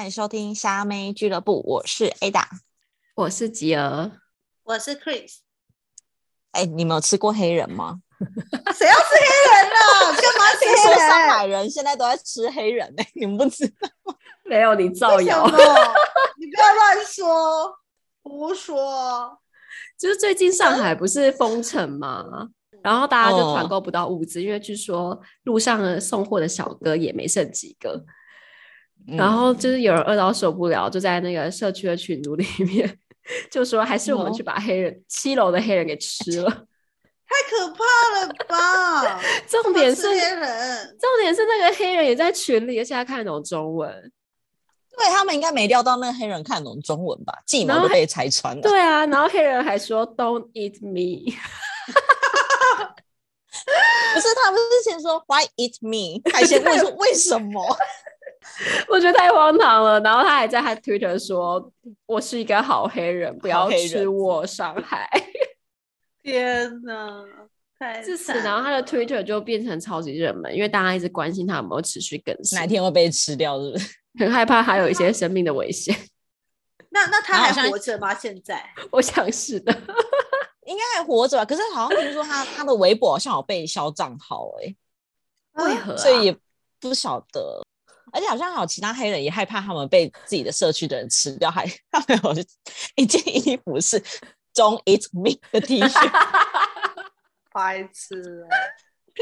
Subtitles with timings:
[0.00, 2.46] 欢迎收听虾妹俱乐部，我是 Ada，
[3.14, 4.10] 我是吉儿，
[4.62, 5.40] 我是 Chris。
[6.52, 8.00] 哎，你们有吃过黑人吗？
[8.74, 10.16] 谁要吃黑人了？
[10.16, 10.74] 干嘛吃黑人？
[10.74, 14.14] 听说上海人现在都在吃黑人呢、欸，你们不知道吗？
[14.48, 15.44] 没有，你造谣。
[15.44, 17.76] 你不要乱说，
[18.22, 19.38] 胡说。
[19.98, 22.24] 就是最近上海不是封城吗？
[22.82, 28.02] 然后大家就团购不到物资，哦、因为据说路上送货的小哥也没剩几个。
[29.06, 32.98] 然后就是有人饿到受不了，就在那个社区的群组里面
[33.50, 36.50] 就说：“还是我们去把黑人、哦、七楼的黑人给吃了。
[37.30, 37.84] ”太可怕
[38.20, 39.20] 了吧！
[39.46, 44.12] 重点是黑人，重点是那个黑人也在群里，而且他看得懂中文。
[44.98, 47.32] 对，他们应该没料到那个黑人看得懂中文吧？
[47.46, 48.62] 计谋都被拆穿了。
[48.62, 51.32] 对啊，然后黑人还说 “Don't eat me”。
[54.12, 57.64] 不是，他们之前说 “Why eat me”，还先问说为什么？
[58.88, 61.70] 我觉得太荒唐了，然后他还在他 Twitter 说
[62.06, 65.08] ：“我是一个好黑人，不要吃我伤害。
[66.22, 67.24] ”天哪，
[67.78, 73.94] 太自此，然后他的 Twitter 就变成超级热门，因为大家一直关心他有没有持续更新，哪天会被吃掉，是不是？
[74.18, 75.94] 很害怕还有一些生命的危险。
[76.90, 78.12] 那那他还活着吗？
[78.14, 78.68] 现在？
[78.90, 79.72] 我想是的，
[80.66, 81.44] 应该还活着吧。
[81.44, 84.74] 可是好像听说他他的微博好像有被消账号，哎，
[85.64, 85.96] 为何？
[85.96, 86.36] 所以也
[86.80, 87.62] 不晓得。
[88.12, 92.44] 而且好像还有其他黑人也害怕他们被自己的社区的人吃掉，还他们有
[92.96, 94.00] 一件衣服是
[94.54, 96.10] “Don't eat me” 的 T 恤，
[97.52, 98.46] 白痴！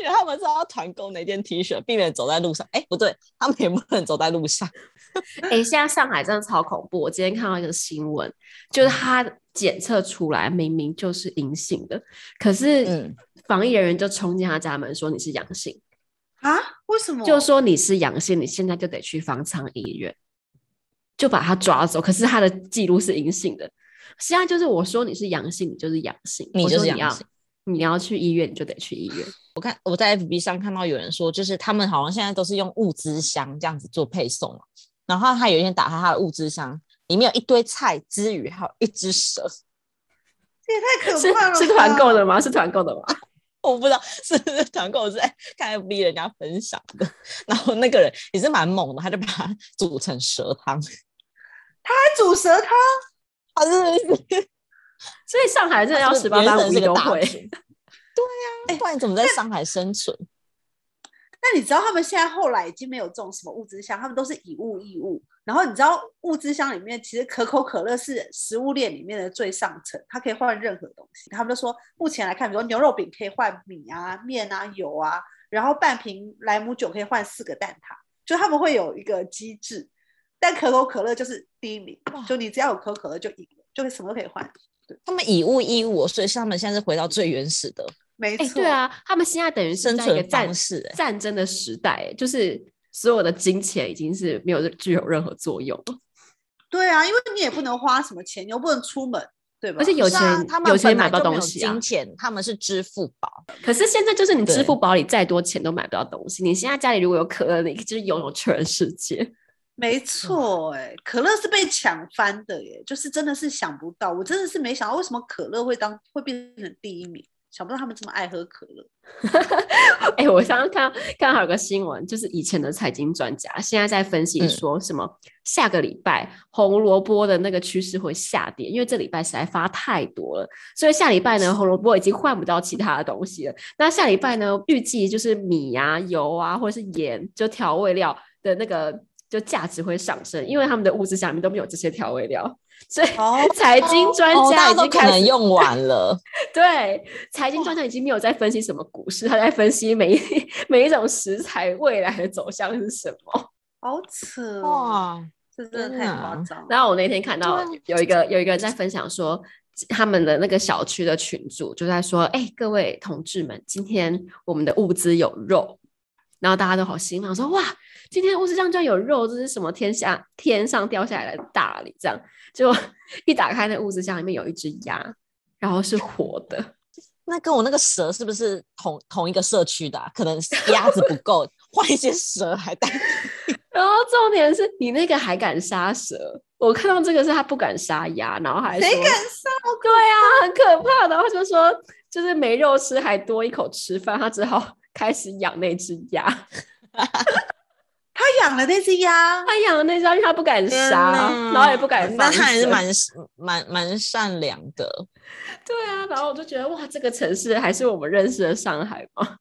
[0.07, 2.65] 他们是要团购那件 T 恤，避免走在路上。
[2.71, 4.69] 哎，不对，他们也不能走在路上。
[5.51, 7.01] 哎，现在上海真的超恐怖。
[7.01, 8.33] 我今天看到一个新闻，
[8.71, 12.01] 就是他检测出来明明就是阴性的，
[12.39, 13.13] 可是
[13.49, 15.81] 防疫人员就冲进他家门说你是阳性。
[16.41, 16.57] 啊？
[16.87, 17.25] 为什么？
[17.25, 20.15] 就说你是阳性，你现在就得去方舱医院，
[21.17, 22.01] 就把他抓走。
[22.01, 23.71] 可是他的记录是阴性的。
[24.19, 27.27] 现在就是我说你是阳性，你就是阳性，你就是阳性。
[27.65, 29.27] 你要，你要去医院，你就得去医院。
[29.55, 34.59] 我看我在 FB 上看到有人说，就是他们好像现在都是用物资箱这样子做配送，
[35.07, 39.47] 然后他有一天打开他的物资箱，里面有一堆菜之余，还有一只蛇。
[40.65, 41.55] 这也太可怕了！
[41.55, 42.41] 是团购的吗？
[42.41, 43.03] 是团购的吗？
[43.61, 47.07] 我不知道是不是团购，是在看 FB 人家分享的。
[47.47, 50.81] 然后那个人也是蛮猛的，他就把它煮成蛇汤。
[51.83, 52.71] 他还煮蛇汤？
[53.55, 54.49] 啊，是是是。
[55.27, 57.21] 所以上海真的要十八般武艺都会。
[57.21, 60.17] 对呀、啊，不然你怎么在上海生存？
[61.41, 65.23] 那你知道他们现在后来已经没有这种什么物资箱，他们都是以物易物。
[65.49, 71.31] 然后你知道物资箱里面其实可口可乐是食物链里面的最上层，它可以换任何东西。
[71.31, 79.89] 他们就说目前来看，比如牛肉饼可以换米啊、面啊、油啊，然后半瓶莱姆酒可以换四个蛋挞，就他们会有一个机制。
[80.39, 84.47] 但可口可乐就是第一名，就你只要有可口可乐就赢，就什么都可以换。
[85.07, 87.87] 他们以物易物，所以他们现在是回到最原始的。
[88.17, 92.61] 没错，欸、对啊，他们现在等于是在一个战士战争的时代，就是
[93.01, 95.81] 所有的金钱已经是没有具有任何作用。
[96.69, 99.25] 对啊，因为你也不能花什么钱，你又不能出门，
[99.61, 99.79] 对吧？
[99.79, 103.45] 而且有钱，啊、他们有钱买不到东西，金钱他们是支付宝。
[103.63, 106.43] 可是现在就是你支付宝里再多钱都买不到东西。
[106.43, 109.33] 你现在家里如果有可乐，你就是拥有全世界。
[109.77, 117.25] 没错，哎，可乐是被抢翻的耶，就是真的是想不到，我真的是没想到为什么可乐会当会变成第一名。
[117.51, 118.87] 想不到他们这么爱喝可乐。
[120.17, 125.11] 哎、欸，我刚刚看到刚好有个新闻，就是以前的财经专家现在在分析说什么、嗯、
[125.45, 133.55] 下个礼拜红萝卜的那个趋势会下跌，因为这礼拜实在发太多了，所以下礼拜呢红萝卜已经换不到其他的东西了。
[133.79, 138.93] 那下礼拜呢预计就是米啊、油啊或者是盐，就调味料的那个
[139.29, 142.59] 就价值会上升，因为他们的物资下面都没有这些调味料。
[142.89, 143.07] 所以
[143.55, 146.17] 财经专家已经可能用完了。
[146.55, 150.21] 对，财经专家已经没有在分析什么股市，他在分析每一
[150.69, 153.51] 每一种食材未来的走向是什么。
[153.81, 155.21] 好扯哇，
[155.57, 156.65] 这真的太夸张。
[156.71, 159.43] 然后我那天看到有一个有一个人在分享说，
[159.89, 165.79] 他们的那个小区的群主就在说：“哎，各位同志们，今天我们的物资有肉。”
[166.41, 167.63] 然后大家都好兴奋，说：“哇，
[168.11, 172.21] 今天物资上居然有肉，这是什么天下天上掉下来的大礼？”这样。
[172.55, 172.75] 就
[173.27, 175.15] 一打开那物资箱，里面有一只鸭，
[175.59, 176.75] 然后是活的。
[177.27, 180.11] 那跟我那个蛇是不是同同一个社区的啊？
[180.15, 180.39] 可能
[180.73, 182.89] 鸭子不够，换一些蛇还带。
[183.71, 186.17] 然后重点是你那个还敢杀蛇？
[186.57, 189.51] 我看到这个是他不敢杀鸭，然后还谁敢杀？
[189.83, 191.15] 对啊，很可怕的。
[191.15, 191.71] 然后就说
[192.11, 196.27] 就是没肉吃，还多一口吃饭，他只好开始养那只鸭。
[198.21, 202.19] 他养了那只鸭，他养了那只鸭，因为他不敢杀，然后也不敢放。
[202.19, 202.85] 但他还是蛮
[203.37, 205.07] 蛮蛮善良的。
[205.65, 209.37] 对啊，然后我就觉得哇，这个城市还是我们认识的上海吗？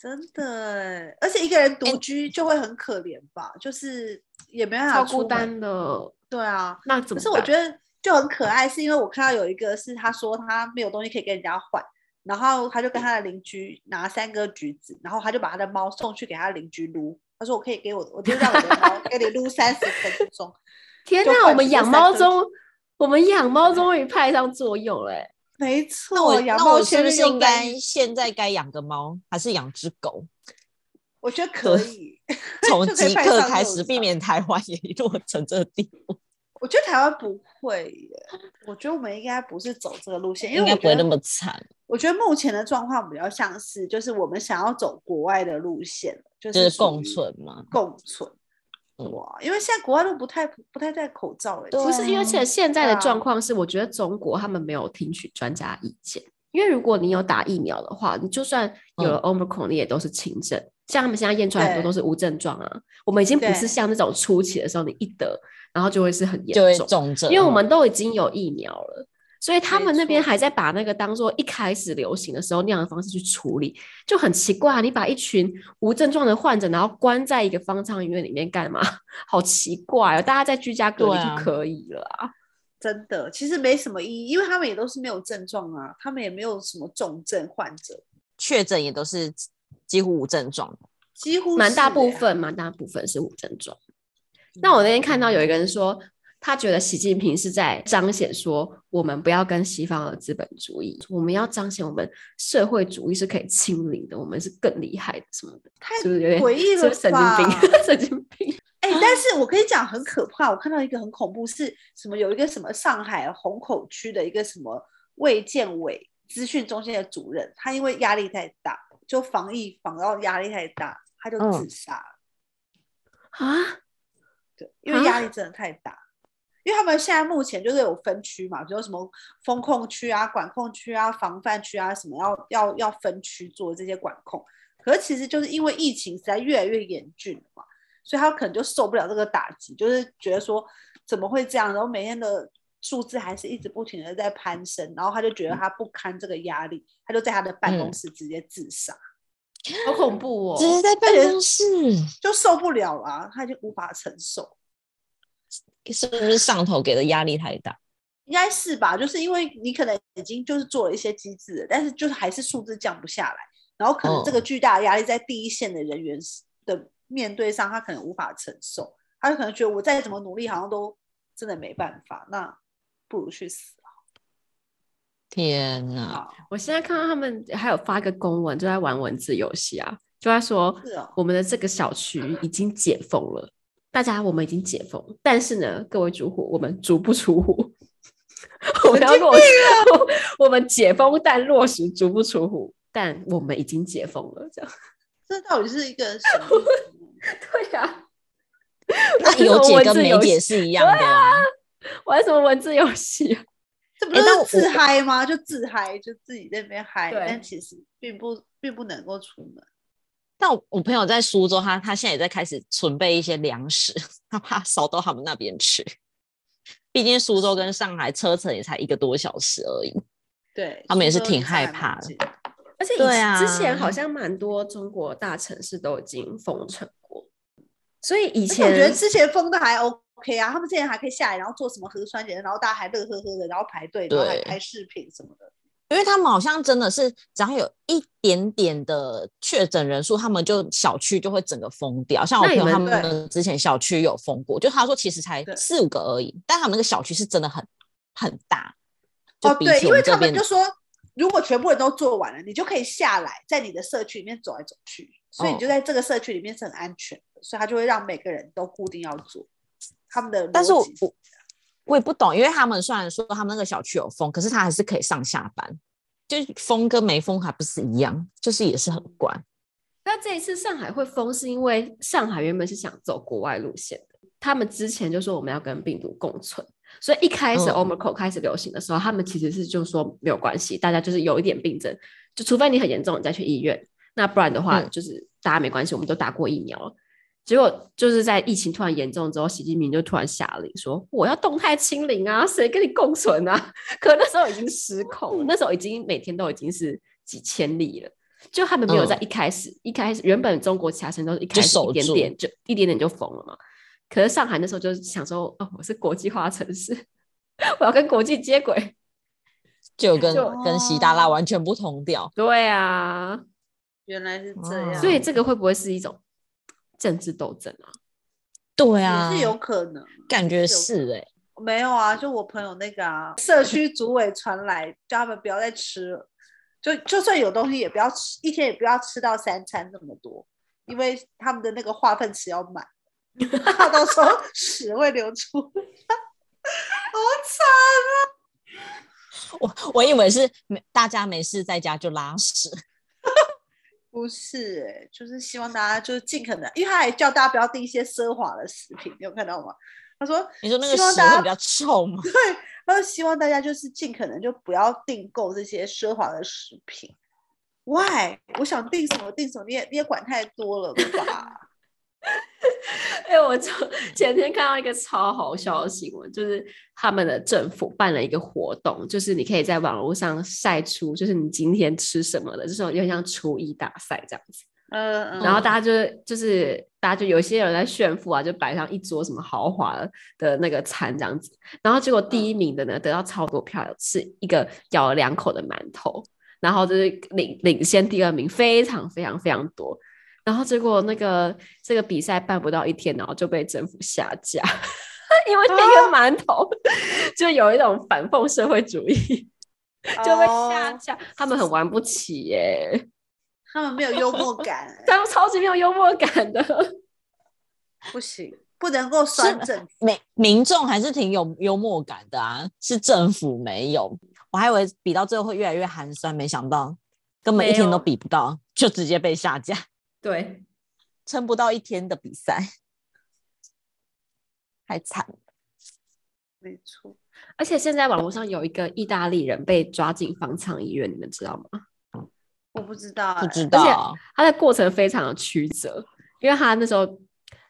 [0.00, 6.12] 真的，而且一个人独居就会很可怜吧，欸、就是也没办法超孤单的。
[6.30, 7.16] 对啊，那怎么？
[7.16, 11.82] 可是我觉得就很可爱，是因为我看到有一个是他说他没有东西可以跟人家换。
[12.26, 17.18] 然后他就跟他的邻居拿三个橘子，然后他就把他的猫送去给他的邻居撸。
[17.38, 20.52] 他说：“我可以给我，我就让我的猫给你撸三十分钟。
[21.04, 22.44] ”天哪，我们养猫终，
[22.96, 25.12] 我们养猫终于派上作用了。
[25.58, 30.24] 没错，那我养猫是不是应该现在该养个猫，还是养只狗？
[31.20, 32.18] 我觉得可以，
[32.68, 36.18] 从即刻开始，避免台湾也落成这个地步。
[36.60, 38.16] 我觉得台湾不会耶，
[38.66, 41.54] 我觉得我们应该不是走这个路线，因为应该不会那么惨。
[41.86, 48.30] 我觉得目前的状况比较像是，就是我们想要走国外的路线，就是，就是共存嘛，共存。
[48.96, 58.72] 哇，因为现在国外都不太不太戴口罩了，不是，因为现现在的状况是，我觉得中国他们没有听取专家意见，因为如果你有打疫苗的话，你就算
[59.02, 60.58] 有了 Omicron，你也都是轻症。
[60.86, 65.38] 像他们现在验出来很多都是无症状啊，我们已经不是像那种初期的时候，你一得
[65.76, 69.06] 然后就会是很严重，重症，因为我们都已经有疫苗了，
[69.40, 74.80] 所以他们那边还在把那个当做一开始流行的时候那样的方式去处理，就很奇怪啊！
[74.80, 78.80] 你把一群无症状的患者然后关在一个方舱医院里面干嘛？
[79.28, 80.22] 好奇怪哦！
[80.22, 82.30] 大家在居家隔离就可以了啊，
[82.80, 88.02] 真的，其实没什么意义，因为他们也都是没有症状啊，他们也没有什么重症患者，
[88.38, 89.32] 确诊也都是。
[89.86, 90.76] 几乎无症状，
[91.14, 93.76] 几乎蛮大部分，蛮大部分是无症状。
[94.62, 95.98] 那我那天看到有一个人说，
[96.40, 102.08] 他觉得习近平是在彰显说，我们不要跟西方的资本主义，我们要彰显我们
[102.38, 105.70] 社会主义是可以清零的，我们是更厉害的什么的，
[106.02, 106.92] 是不是有点诡异了？
[106.94, 108.56] 神经病， 神经病。
[108.80, 112.16] 哎、欸，但是我可以讲很可怕，我看到一个很恐怖，是什么？
[112.16, 114.80] 有一个什么上海虹口区的一个什么
[115.16, 118.78] 卫健委资讯中心的主任，他因为压力太大。
[119.06, 123.78] 就防疫防到压力太大，他就自杀了啊！
[124.56, 125.98] 对，因为压力真的太大，啊，
[126.64, 129.10] 因为他们现在目前就是有分区嘛，比如什么
[129.44, 134.44] 风控区啊、管控区啊、防范区啊，什么要要要分区做这些管控。
[134.78, 137.64] 可是其实就是因为疫情实在越来越严峻了嘛，
[138.04, 140.64] 所以他可能就受不了这个打击，就是觉得说
[141.04, 142.48] 怎么会这样，然后每天的
[142.80, 146.86] 数字还是一直不停的在攀升，然后他就觉得他不堪这个压力。
[147.04, 148.98] 他就在他的办公室直接自杀，嗯，
[149.86, 150.58] 好恐怖哦！
[150.58, 151.64] 直接在办公室
[152.20, 154.56] 就受不了啊，他就无法承受，
[155.92, 157.78] 是不是上头给的压力太大？
[158.26, 163.36] 应该是吧，就是因为你可能已经就是做了一些机制，但是就是还是数字降不下来，
[163.76, 166.18] 然后可能这个巨大的压力在第一线的人员
[166.64, 170.98] 的面对上，他可能无法承受，他就可能觉得我再怎么努力，好像都
[171.36, 172.58] 真的没办法，那
[173.06, 173.75] 不如去死。
[175.36, 176.26] 天哪！
[176.48, 180.74] 我现在看到他们还有发个公文，就在玩文字游戏啊，就在说
[181.14, 183.50] 我们的这个小区已经解封了，
[183.90, 187.70] 大家我们已经解封，但是呢，各位住户我们足不出户，
[188.88, 189.42] 我们要落实，
[190.38, 194.70] 我们解封但落实足不出户，但我们已经解封了，这样。
[195.28, 196.48] 这到底是一个什么？
[197.52, 198.06] 对呀、啊，
[199.20, 201.32] 那有解跟没解是一样的啊，
[202.06, 203.44] 玩什么文字游戏啊？
[203.98, 205.24] 这不是自嗨吗？
[205.24, 209.64] 就自嗨，就自己在那边嗨，但其实并不并不能够出门。
[210.38, 213.94] 但我我朋友在苏州，他他现在也在开始准备一些粮食，
[214.28, 215.84] 他怕烧到他们那边去。
[216.92, 219.92] 毕竟苏州跟上海车程也才一个多小时而已。
[220.54, 222.16] 对，他们也是挺害怕的。
[222.78, 227.26] 而且对啊，之前好像蛮多中国大城市都已经封城过，
[228.02, 229.98] 所以以前我觉得之前封的还 OK。
[230.16, 235.50] OK 啊，他们之前还可以下来，然后做什么核酸检测，然后大家还乐呵呵的，然后排队，然后还拍视频什么的。
[235.88, 242.26] 因为他们好像真的是，只要有一点点的确诊人数，他们就小区就会整个封掉。
[242.26, 247.64] 像我朋友他们之前小区有封过，就他说其实才四五个而已，但他们那个小区是真的很
[248.14, 248.74] 很大。
[249.42, 250.58] 哦，对，因为他们就说，
[251.14, 259.46] 如果全部人都做完了，你就可以下来，在你的社区里面走来走去，所以你就在这个社区里面是很安全的，所以他就会让每个人都固定要做。
[260.16, 261.14] 他们的，但是我我
[261.84, 265.78] 我也不懂，因为他们虽然说他们那个小区有封，可是他还是可以上下班，
[266.26, 269.30] 就是封跟没封还不是一样，就是也是很怪。
[270.06, 276.66] 那这一次上海会封，是因为上海原本是想走国外路线的，他们之前就说我们要跟病毒共存，
[276.98, 281.94] 所以一开始 Omicron 开始流行的时候，嗯、他们其实是就说没有关系，大家就是有一点病症，
[282.34, 286.96] 就除非你很严重，你再去医院，那不然的话就是大家没关系，我们都打过疫苗了。
[287.46, 298.10] 结果就是在疫情突然严重之后，习近平就突然下令说：“我要动态清零啊，谁跟你共存啊？” 可那时候已经失控，那时候已经每天都已经是几千例了。
[298.50, 303.56] 就他们没有在一开始，嗯、一开始原本中国其他城市都是一开始一点点就，就一点点就封了嘛。
[304.10, 306.92] 可是上海那时候就是想说：“哦，我是国际化城市，
[307.78, 308.94] 我要跟国际接轨。”
[309.96, 312.30] 就跟就跟习大大完全不同调。
[312.34, 313.40] 对啊，
[314.06, 314.94] 原来是这样。
[315.00, 316.20] 所以这个会不会是一种
[316.98, 317.90] 政治斗争啊？
[318.74, 321.28] 对啊，也是有可能，感觉是哎、欸。
[321.58, 326.28] 没有啊，就我朋友那个啊，社区主委传来叫他们不要再吃了，
[326.82, 330.46] 就就算有东西也不要吃，一天也不要吃到三餐那么多，
[330.84, 332.86] 因为他们的那个化粪池要满，
[333.74, 335.70] 怕到时候 屎会流出，好
[337.42, 337.66] 惨
[338.12, 338.20] 啊！
[339.60, 342.68] 我我以为是没大家没事在家就拉屎，
[344.16, 349.74] 不是就是希望大家就是尽可能，因为他还叫大家不要订一些奢华的食品，你有看到吗？
[350.18, 352.18] 他说，你说那个食物比较臭吗？
[352.24, 352.32] 对，
[352.86, 357.14] 他说希望大家就是尽可能就不要订购这些奢华的食品。
[357.84, 358.38] Why？
[358.58, 361.68] 我想订什么订什么，你也你也管太多了吧？
[363.26, 363.70] 哎、欸，我就
[364.14, 366.64] 前天看到一个超好笑的新闻，就是
[366.94, 374.64] 他们的政府办了一个活动，就是你可以在网络上晒出，就是你今天吃什么的，这种有点像厨艺大赛这样子。
[374.90, 375.40] 嗯嗯。
[375.42, 375.92] 然后大家就
[376.24, 379.98] 就是大家就有些人在炫富啊，就摆上一桌什么豪华
[380.38, 381.50] 的那个餐这样子。
[381.82, 386.22] 然后结果第一名的呢，得到超多票，是一个咬了两口的馒头，
[386.60, 389.98] 然后就是领领先第二名，非常非常非常多。
[390.46, 394.62] 然后结果那个这个比赛办不到一天，然后就被政府下架，
[395.50, 396.70] 因为那个馒头、哦、
[397.36, 399.50] 就有一种反讽社会主义，
[400.24, 401.14] 就被下架。
[401.14, 403.08] 哦、他们很玩不起耶，
[403.72, 406.64] 他们没有幽默感，他们超级没有幽默感的，
[408.12, 410.06] 不行，不能够酸政府。
[410.06, 414.16] 民民众还是挺有幽默感的啊，是政府没有。
[414.52, 416.96] 我还以为比到最后会越来越寒酸，没想到
[417.42, 419.76] 根本一天都比不到，就直接被下架。
[420.26, 420.64] 对，
[421.24, 422.60] 撑不到一天的比赛，
[424.84, 425.38] 太惨了。
[426.58, 427.16] 没错，
[427.56, 432.26] 而且现在网络上有一个意大利人被抓进方舱医院，你们知道吗？
[432.72, 433.80] 我不知道、欸，不知道。
[433.80, 436.04] 而且他的过程非常的曲折，
[436.40, 437.20] 因为他那时候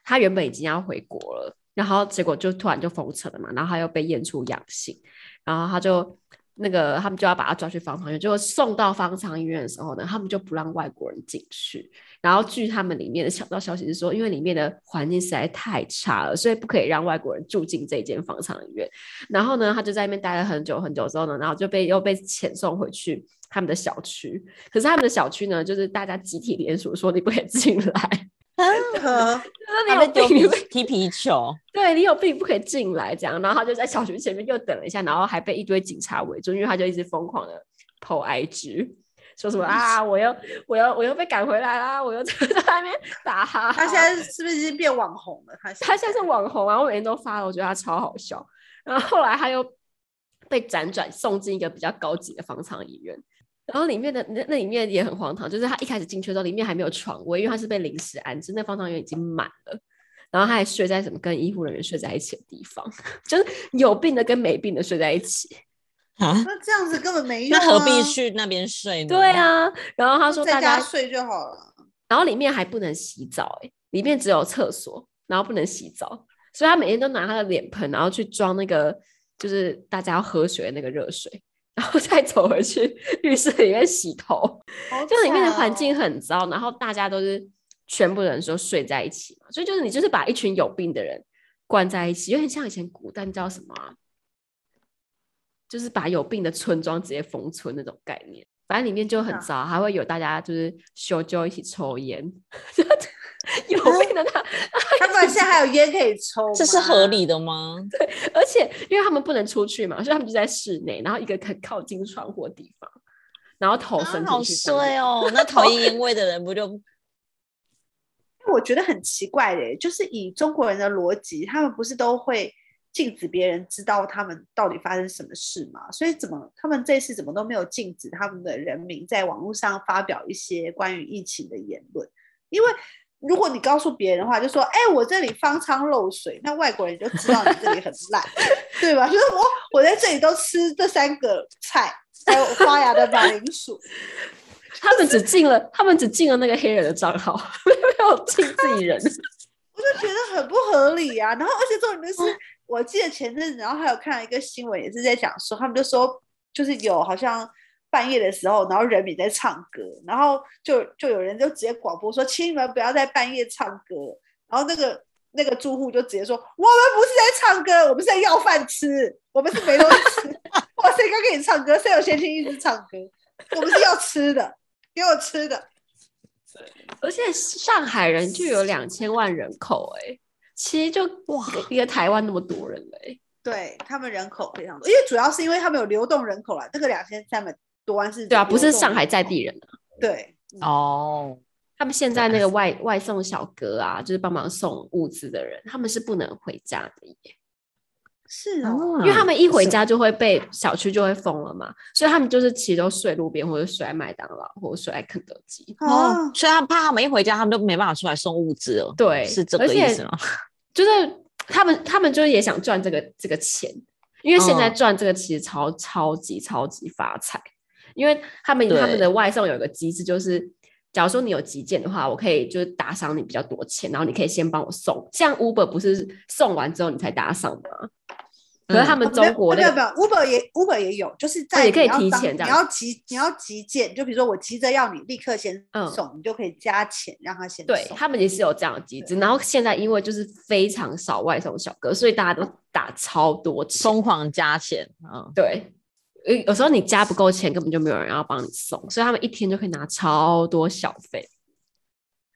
[0.03, 4.99] 他原本已经要回国了，然后结果就突然就封城了嘛，然后他又被验出阳性，
[5.43, 6.19] 然后他就。
[6.59, 11.91] 那个他们就要把他抓去方舱医院，就送到方舱医院的时候呢，他们就不让外国人进去。
[12.21, 18.89] 然后据他们里面的小道消息是说，因为里面的环境实在太差了，所以不可以让外国人住进这间方舱医院。
[19.29, 24.43] 然后呢，他就在那边待了很久很久之后呢，然后就被又被遣送回去他们的小区。
[24.71, 28.27] 可是他们的小区呢，就是大家集体联署说你不可以进来。
[28.57, 29.43] 啊！
[29.87, 31.53] 你有病，踢皮球。
[31.71, 33.39] 对，你有病不可以进来，这样。
[33.39, 37.53] 然后他就在小区前面又等了一下，然后还被一堆警察围住，因为他就一直疯狂的
[38.01, 38.89] po IG，
[39.37, 40.35] 说什么啊，我又
[40.67, 42.33] 我又我又被赶回来啦，我又 在
[42.67, 42.91] 外面
[43.23, 43.71] 打哈。
[43.71, 45.55] 他现在是不是已经变网红了？
[45.61, 48.45] 他他现在是网红啊，我每天都发了，我觉得他超好笑。
[48.83, 49.63] 然后后来他又
[50.49, 53.15] 被辗转送进一个比较高级的方舱医院。
[53.67, 59.79] 然后里面的那那里面也很荒唐，就是他一开始进去的时候，里面还没有床位，因为他是被临时安置，那方舱医院已经满了。
[60.31, 62.89] 然后他还睡在什么跟医护人员睡在一起的地方，
[63.29, 65.49] 就是有病的跟没病的睡在一起
[66.25, 66.43] 啊？
[66.45, 69.09] 那这样子根本没用啊，那何必去那边睡呢？
[69.09, 69.71] 对啊。
[69.95, 71.73] 然后他说大家在家睡就好了。
[72.07, 78.97] 然后里面还不能洗澡，欸，里面只有厕所，然后不能洗澡，所以他每天都拿他的脸盆，然后去装那个
[79.37, 81.41] 就是大家要喝水的那个热水。
[81.75, 87.47] 然后再走回去浴室里面洗头，哦、就里面的环境很糟，然后大家都是
[87.85, 91.23] 全部人都睡在一起嘛，所以就是你就是把一群有病的人
[91.67, 93.93] 关在一起，有点像以前古代叫什么、啊，
[95.69, 98.45] 就是把有病的村庄直接封村那种概念。
[98.67, 102.21] 反正里面就很糟，啊、还会有大家就是修就一起抽烟。
[103.69, 104.43] 有病的他，
[104.99, 107.77] 他们现在还有烟可以抽，这是合理的吗？
[107.89, 112.91] 对，而且因为他们不能出去嘛，所以他们就在室内，然后一个很靠近窗户的地方，
[113.57, 114.69] 然后头伸进去。
[114.71, 115.31] 啊、好衰哦！
[115.33, 116.81] 那讨厌 烟味的人不就？
[118.51, 122.53] 我觉得很奇怪的，就是以中国人的逻辑，他们不是都会
[122.97, 125.91] 禁止别人知道他们到底发生什么事嘛？
[125.91, 132.09] 所以怎么他们这次怎么都没有禁止他们的人民在网络上发表一些关于疫情的言论？
[132.49, 132.67] 因为
[133.19, 138.23] 如果你告诉别人的话，就说：“哎、欸，我这里方舱漏水。”那外国人就知道你这里很烂，
[138.81, 139.05] 对吧？
[139.13, 141.93] 就是我，我在这里都吃这三个菜，
[142.25, 143.79] 还有发芽的马铃薯。
[144.79, 147.35] 他们只进了，他们只进了那个黑人的账号，
[147.65, 148.97] 没有进自己人。
[149.77, 151.35] 我就觉得很不合理啊。
[151.35, 152.37] 然后而且重点就是，
[152.67, 156.21] 我记得前阵子，然后还有看到一个新闻，也是在讲说，他们就说
[156.53, 157.49] 就是有好像
[157.89, 163.95] 半夜的时候，然后人民在唱歌，然后就就有人就直接广播说，请你们不要在半夜唱歌。
[164.49, 170.27] 然后那个那个住户就直接说，我们不是在唱歌，我们是在要饭吃，我们是没东西吃。
[170.77, 171.77] 哇，谁刚给你唱歌？
[171.79, 172.97] 谁有闲情一直唱歌？
[173.55, 174.55] 我们是要吃的，
[174.93, 175.67] 给我吃的。
[177.01, 180.17] 而且上海人就有两千万人口，哎，
[180.57, 183.21] 其实就哇，一个台湾那么多人嘞。
[183.43, 186.67] 对，他们人口非常多，因为主要是因为他们有流动人口啦。
[186.73, 189.77] 这个两千三百多万是，对啊，不是上海在地人啊。
[190.01, 191.37] 对，哦，
[191.77, 197.15] 他们现在那个外外送小哥啊，就是帮忙送物资的人，他们是不能回家的耶。
[198.29, 205.63] 是哦，因为他们一回家就会被小区就会封了嘛，所以他们就是其实都睡路边或者睡在麦当劳或者睡在肯德基。
[205.79, 208.93] 哦，所以他怕他们一回家，他们都没办法出来送物资了。
[208.97, 210.11] 对，是这个意思吗？
[210.77, 210.89] 就是
[211.47, 213.67] 他们他们就是也想赚这个这个钱，
[214.21, 217.41] 因为现在赚这个其实超超级超级发财，
[217.95, 220.51] 因为他们他们的外送有一个机制，就是
[220.93, 227.89] 假如说你有急件的话，我可以就是打赏你比较多钱，然后你可以先帮我送，像 Uber 不是送完之后你才打赏吗？
[228.67, 235.55] 可是他们中国、那个嗯、没有没有，Uber 也 Uber 也有，就是在也可以提前这样，你要急你要急件，就比如说我急着要你立刻先
[235.95, 237.73] 送，嗯、你就可以加钱让他先送。
[237.73, 239.15] 对，他们也是有这样的机制。
[239.15, 244.85] 然后现在因为就是非常少外送小哥，所以大家都打超多钱，疯狂加钱。
[245.01, 245.71] 嗯，对，
[246.45, 251.25] 有时候你加不够钱，根本就没有人要帮你送，所以他们一天就可以拿超多小费。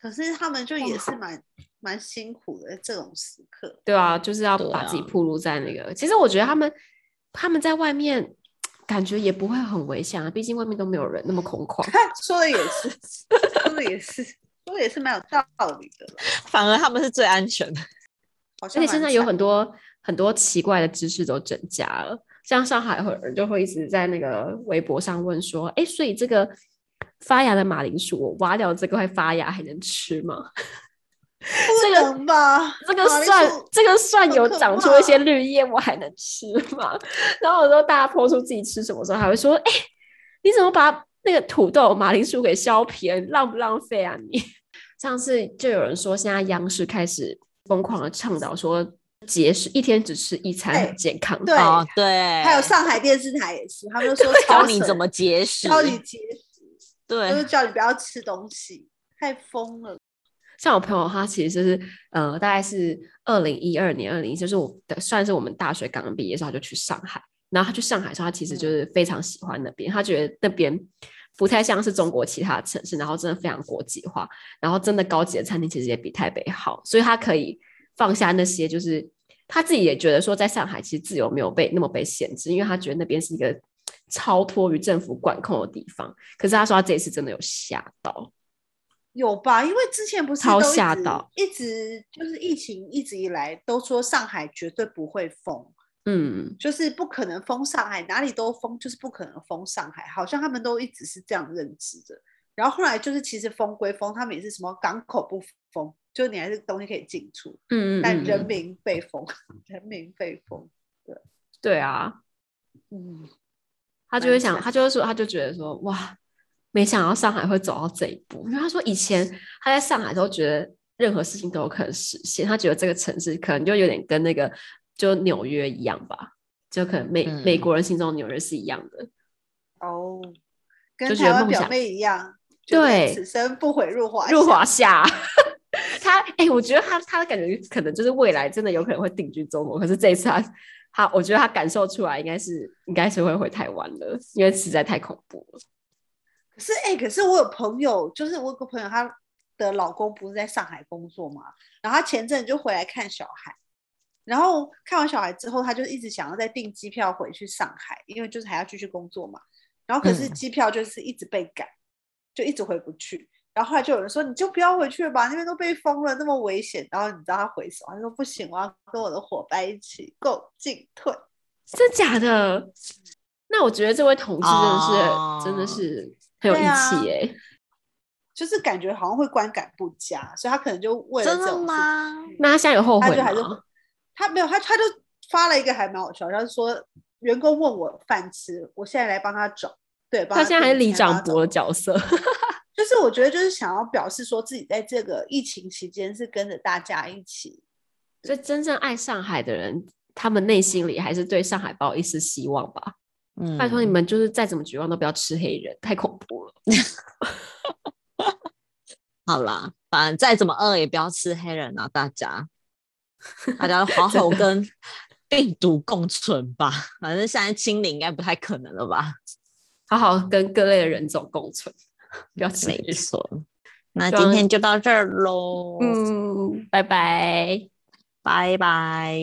[0.02, 1.44] 可是他们就也是蛮。
[1.82, 5.84] 蛮辛苦的这种时刻，对啊，就是要把自己暴露在那个。
[5.84, 6.72] 啊、其实我觉得他们
[7.34, 8.34] 他们在外面
[8.86, 11.84] 感觉也不会很危险啊，毕竟外面都没有人那么空旷。
[12.24, 12.89] 说的 也是，
[13.63, 14.24] 说的也是，
[14.65, 15.44] 说的也是蛮有道
[15.80, 16.08] 理的。
[16.46, 17.82] 反而他们是最安全的，
[18.62, 26.48] 而且现在有很多很多奇怪的知识都增加了，像上海会有人就会一直在那个微博上问说：“哎，所以这个
[27.22, 30.52] 发芽的马铃薯，我挖掉这个会发芽还能吃吗？”
[31.41, 32.75] 不能吧？
[32.88, 36.97] 这个蒜，这个蒜有长出一些绿叶，我还能吃吗？
[37.41, 39.84] 然后有时候大家剖出自己吃什么时候，还会说：“哎、欸，
[40.43, 43.19] 你怎么把那个土豆、马铃薯给削皮了？
[43.19, 44.41] 你浪不浪费啊你？”
[45.01, 48.88] 上次就有人说，现在央视开始疯狂的倡导说
[49.25, 51.36] 节食，一天只吃一餐很健康。
[51.39, 56.62] 欸、对、哦、对，还有上海电视台也是，他们说 教你怎么节食，教你节食，
[57.08, 58.88] 对，就是叫你不要吃东西，
[59.19, 59.97] 太疯了。
[60.62, 61.80] 像我朋友，他其实就是
[62.12, 62.95] 呃，大概是
[63.26, 67.19] 二零一二年、二零一，就是我的算是我们大学刚刚毕业的时候，他就去上海。
[67.50, 70.80] 然后他去上海的时候，他其实就是非常喜欢那边，他觉得那边
[71.36, 77.60] 不太像是中国其他城市，然后真的非常国际化，然后真的高级的餐厅其实也比台北好，所以他可以
[77.97, 79.10] 放下那些，就是
[79.47, 83.60] 他自己也觉得说，在上海其实自由没有被那么被限制，因为他觉得那边是一个
[84.12, 86.15] 超脱于政府管控的地方。
[86.38, 88.32] 可是他说他这一次真的有吓到。
[89.13, 89.62] 有吧？
[89.63, 95.74] 因为之前不是超吓到，一直就是疫情一直以来都说上海绝对不会封，
[96.06, 102.21] 嗯，就是不可能封上海，哪里都封，就是不可能封上海，好像他们都一直是这样认知的。
[102.56, 105.43] 然后后来就是其实封归封，他们也是什么港口不
[105.74, 109.26] 封，就你还是东西可以进出，嗯，嗯，嗯，但人民被封，
[109.65, 110.69] 人民被封，
[111.04, 111.15] 对
[111.62, 112.21] 对啊，
[112.89, 113.28] 嗯，
[114.08, 116.17] 他就会想，他就会说，他就觉得说，哇。
[116.71, 119.27] 没想到上海会走到这一步，因为他说以前
[119.62, 124.51] 他在上海都觉得任何事情都有可能实现，他觉得这个城市可能就有点跟那个
[124.95, 126.34] 就纽约一样吧，
[126.69, 129.07] 就可能美、嗯、美国人心中的纽约是一样的
[129.79, 130.21] 哦，
[130.95, 132.36] 跟台湾表妹一样，
[132.67, 135.03] 对，此生不悔入华入华夏。
[136.01, 140.53] 他哎、欸，我觉得他他的感觉可能就是未来真的有可能会定居中国，可是这一次他
[140.91, 145.60] 他我觉得他感受出来应该是应该是会回台湾了，因为实在太恐怖了。
[146.54, 149.10] 可是哎、欸，可是我有朋友，就是我有个朋友，她
[149.58, 151.44] 的老公不是在上海工作嘛，
[151.82, 153.56] 然后她前阵就回来看小孩，
[154.26, 159.40] 然后看完小孩之后，她就一直想要再订机票回去上海，因为就是还要继续工作嘛。
[159.88, 161.78] 然后可是机票就是一直被改，嗯、
[162.34, 163.30] 就一直回不去。
[163.54, 166.88] 然后后来就有人说，你就不要回去了吧，那边都被封了，那么危险。
[166.90, 167.94] 然后你知道他回什么？
[167.96, 171.14] 他说不行，我要跟我的伙伴一起共进退。
[171.66, 172.72] 真假的？
[173.50, 176.16] 那我觉得这位同志真的是、哦、真的是。
[176.41, 177.36] 很有义气耶，
[178.34, 181.51] 就是感觉好像会观感不佳，所以他可能就为了这种事。
[181.51, 182.25] 真的吗？
[182.39, 183.63] 那他现在有后悔吗？
[184.15, 184.84] 他没有，他他就
[185.30, 186.84] 发了一个还蛮好笑，他就说
[187.19, 189.77] 员工问我饭吃，我现在来帮他找。
[190.10, 191.97] 对，他现在还是里长博的角色。
[192.73, 197.62] 就是我觉得就是想要表示说自己在这个疫情期间是跟着大家一起，
[198.23, 202.95] 所以真正爱上海的人，他们内心里还是对上海抱一丝希望吧。
[203.36, 206.54] 嗯，拜托你们就是再怎么绝望都不要吃黑人，太恐怖了。
[209.26, 212.48] 好啦，反正再怎么饿也不要吃黑人啊，大家，
[213.58, 214.67] 大家好好跟
[215.30, 216.72] 病毒共存吧。
[217.00, 219.13] 反正现在清零应该不太可能了吧？
[219.88, 221.74] 好好跟各类的人种共存，
[222.34, 222.86] 不要吃黑人。
[222.88, 223.30] 没错，
[223.94, 225.78] 那今天就到这儿喽。
[225.82, 227.70] 嗯，拜拜，
[228.22, 229.20] 拜拜。